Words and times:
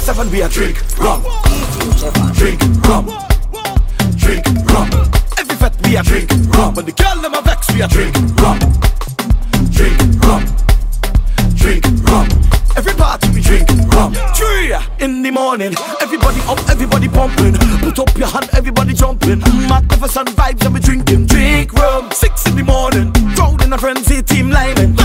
24-7 0.00 0.32
we 0.32 0.40
a 0.40 0.48
drink 0.48 0.78
rum. 0.98 1.22
Drink 2.32 2.60
rum. 2.88 3.04
Drink 4.16 4.46
rum. 4.72 4.88
Every 5.38 5.56
fat 5.56 5.76
we 5.84 5.96
a 5.96 6.02
drink 6.02 6.30
rum. 6.56 6.74
When 6.74 6.86
the 6.86 6.92
girl 6.92 7.20
them 7.20 7.34
a 7.34 7.42
vex 7.42 7.70
we 7.74 7.82
a 7.82 7.88
drink 7.88 8.16
rum. 8.40 8.58
Drink 9.70 10.00
rum. 10.24 10.44
Drink 11.54 11.84
rum. 12.08 12.28
Every 12.76 12.94
party 12.94 13.28
we 13.34 13.42
drink 13.42 13.68
rum. 13.92 14.14
Three 14.34 14.72
in 15.04 15.22
the 15.22 15.30
morning. 15.30 15.74
Everybody 16.00 16.40
up, 16.48 16.58
everybody 16.70 17.08
pumping. 17.08 17.52
Put 17.80 17.98
up 17.98 18.16
your 18.16 18.28
hand, 18.28 18.48
everybody 18.54 18.94
jumping. 18.94 19.40
Magnificent 19.68 20.30
vibes 20.30 20.64
and 20.64 20.74
we 20.74 20.80
drinking. 20.80 21.26
Drink 21.26 21.74
rum. 21.74 22.10
Six 22.12 22.46
in 22.46 22.56
the 22.56 22.64
morning. 22.64 23.12
Crowd 23.36 23.62
in 23.62 23.72
a 23.72 23.78
frenzy, 23.78 24.22
team 24.22 24.50
lining. 24.50 24.99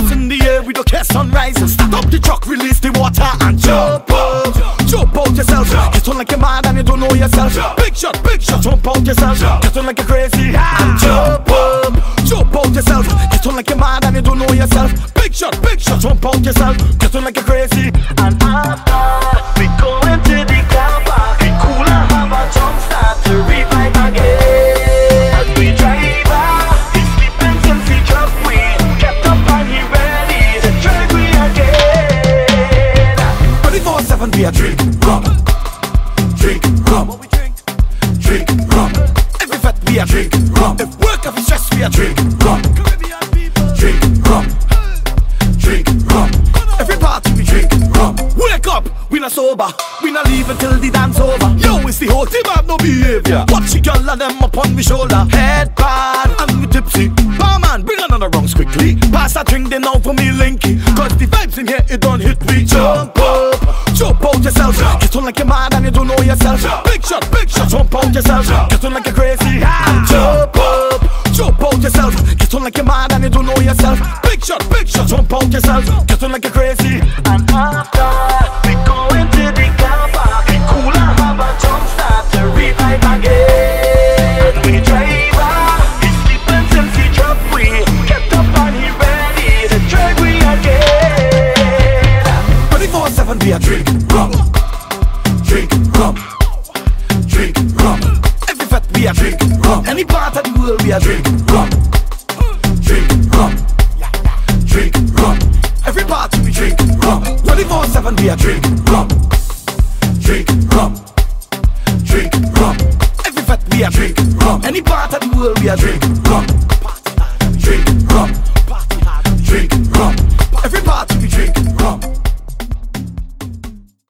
Yourself. 5.66 5.94
Get 5.94 6.08
on 6.10 6.18
like 6.18 6.32
a 6.32 6.38
mad 6.38 6.66
and 6.68 6.78
you 6.78 6.84
don't 6.84 7.00
know 7.00 7.14
yourself. 7.14 7.78
Big 7.78 7.96
shot, 7.96 8.24
big 8.24 8.42
shot. 8.42 8.62
Jump 8.62 8.88
out 8.88 9.06
yourself. 9.06 9.40
Get 9.40 9.78
on 9.78 9.86
like 9.86 10.00
a 10.00 10.04
crazy 10.04 10.52
jump 10.52 11.50
up. 11.50 11.94
Jump 12.26 12.56
out 12.56 12.74
yourself. 12.74 13.08
Get 13.32 13.48
on 13.48 13.56
like 13.56 13.72
a 13.72 13.76
mad 13.76 14.06
and 14.06 14.16
you 14.16 14.22
don't 14.22 14.40
know 14.40 14.54
yourself. 14.54 14.92
Big 15.16 15.34
shot, 15.34 15.62
big 15.62 15.80
shot. 15.80 16.00
Jump 16.00 16.26
out 16.26 16.44
yourself. 16.44 16.78
Get 17.00 17.16
on 17.16 17.24
like 17.24 17.38
a 17.38 17.42
crazy. 17.42 17.88
And 18.18 18.42
after 18.42 19.60
we 19.60 19.68
go 19.82 19.98
into 20.12 20.46
the 20.46 20.60
car 20.70 21.02
park, 21.06 21.40
we 21.42 21.50
cool 21.62 21.86
and 21.86 22.12
have 22.12 22.32
a 22.32 22.42
jump 22.54 22.78
start 22.86 23.18
to 23.26 23.34
revive 23.50 23.96
again. 24.10 25.34
And 25.40 25.50
we 25.58 25.76
drive 25.76 26.30
out, 26.30 26.94
sleeping 26.94 27.58
since 27.66 27.86
he 27.90 27.98
dropped 28.06 28.38
we 28.46 28.58
kept 29.02 29.26
up 29.26 29.42
and 29.56 29.70
ready 29.94 30.62
to 30.62 30.70
drive 30.82 31.10
we 31.14 31.26
again. 31.46 33.18
24-7 33.64 34.36
we 34.36 34.46
a 34.46 34.52
drink 34.52 34.95
rum. 36.96 37.20
Drink 37.30 37.56
rum. 37.68 38.20
Drink 38.20 38.50
rum. 38.72 38.92
Every 39.42 39.58
fat 39.58 39.76
we 39.86 40.00
a 40.00 40.06
drink 40.06 40.34
rum. 40.56 40.78
If 40.80 40.98
work 41.00 41.26
if 41.26 41.38
stress 41.44 41.70
we 41.76 41.84
a 41.84 41.90
drink 41.90 42.18
rum. 42.44 42.62
Drink 43.76 44.02
rum. 44.28 44.46
Drink 45.58 45.88
rum. 46.12 46.32
Every 46.80 46.98
party 46.98 47.34
we 47.34 47.44
drink 47.44 47.72
rum. 47.96 48.16
Wake 48.38 48.68
up, 48.68 48.88
we 49.12 49.20
not 49.20 49.32
sober. 49.32 49.68
We 50.04 50.12
not 50.12 50.26
leave 50.28 50.50
until 50.50 50.80
the 50.80 50.90
dance 50.90 51.20
over. 51.20 51.50
Yo, 51.58 51.86
it's 51.88 52.00
the 52.00 52.08
whole 52.08 52.26
team 52.26 52.44
have 52.46 52.66
no 52.66 52.78
behavior. 52.78 53.44
Watch 53.50 53.72
the 53.74 53.82
girl 53.82 54.10
and 54.10 54.22
them 54.22 54.42
upon 54.42 54.76
me 54.76 54.84
shoulder. 54.84 55.26
Head 55.32 55.76
bad, 55.76 56.30
and 56.40 56.62
we 56.62 56.68
tipsy. 56.68 57.10
Barman, 57.38 57.84
bring 57.84 58.00
another 58.02 58.30
rounds 58.30 58.54
quickly. 58.54 58.96
Pass 59.12 59.34
that 59.34 59.48
drink 59.48 59.70
then 59.70 59.82
now 59.82 60.00
for 60.00 60.14
me 60.14 60.32
linky. 60.32 60.80
Cause 60.96 61.16
the 61.18 61.26
vibes 61.26 61.58
in 61.58 61.68
here, 61.68 61.84
it 61.90 62.00
don't 62.00 62.22
hit 62.22 62.40
me. 62.46 62.64
Jump 62.64 63.18
up, 63.18 63.45
jump 63.96 64.24
out 64.24 64.44
yourself. 64.44 64.76
Get 65.00 65.16
on 65.16 65.24
like 65.26 65.38
you're 65.40 65.48
mad 65.48 65.74
and 65.74 65.86
you 65.86 65.92
don't 65.92 66.08
know 66.08 66.18
yourself. 66.20 66.62
Big 66.84 67.04
shot, 67.04 67.32
big 67.32 67.50
shot, 67.50 67.70
jump 67.70 67.96
out 67.96 68.14
yourself. 68.14 68.46
Get 68.70 68.84
on 68.86 68.94
like 68.94 69.06
you're 69.06 69.16
crazy. 69.16 69.60
Jump 70.10 70.58
up, 70.58 71.02
jump 71.34 71.64
out 71.64 71.82
yourself. 71.82 72.14
Get 72.38 72.54
on 72.54 72.64
like 72.64 72.78
you're 72.78 72.86
mad 72.86 73.12
and 73.14 73.24
you 73.24 73.30
don't 73.30 73.46
know 73.46 73.56
yourself. 73.62 74.00
Big 74.24 74.44
shot, 74.44 74.70
big 74.70 74.88
shot, 74.88 75.08
jump 75.08 75.34
out 75.34 75.52
yourself. 75.52 75.86
Get 76.08 76.24
on 76.24 76.32
like 76.32 76.44
you're 76.44 76.54
crazy. 76.54 77.00
And 77.26 77.50
after 77.50 77.95
24-7 93.26 93.44
we 93.44 93.52
a 93.52 93.60
drink 93.60 93.88
rum. 94.14 94.32
Drink 95.44 95.72
rum. 95.98 96.16
Drink 97.26 97.58
rum. 97.82 98.00
Every 98.48 98.66
fat 98.68 98.86
we 98.94 99.08
a 99.08 99.14
drink 99.14 99.42
rum. 99.66 99.86
Any 99.88 100.06
part 100.06 100.38
of 100.38 100.44
the 100.44 100.60
world 100.60 100.84
we 100.84 100.92
a 100.92 101.00
drink 101.00 101.26
rum. 101.50 101.70
Drink 102.82 103.10
rum. 103.34 103.56
Drink 104.66 104.96
rum. 105.18 105.40
Every 105.88 106.04
party 106.04 106.40
we 106.42 106.52
drink 106.52 106.80
rum. 107.02 107.24
24-7 107.42 108.22
we 108.22 108.30
a 108.30 108.36
drink 108.36 108.64
rum. 108.90 109.08
Drink 110.20 110.48
rum. 110.74 110.94
Drink 112.04 112.34
rum. 112.60 112.78
Every 113.26 113.44
fat 113.44 113.64
we 113.72 113.84
a 113.84 113.90
drink 113.90 114.18
rum. 114.42 114.62
Any 114.64 114.82
part 114.82 115.14
of 115.16 115.22
the 115.22 115.36
world 115.36 115.60
we 115.62 115.70
a 115.70 115.76
drink 115.76 116.04
rum. 116.30 116.75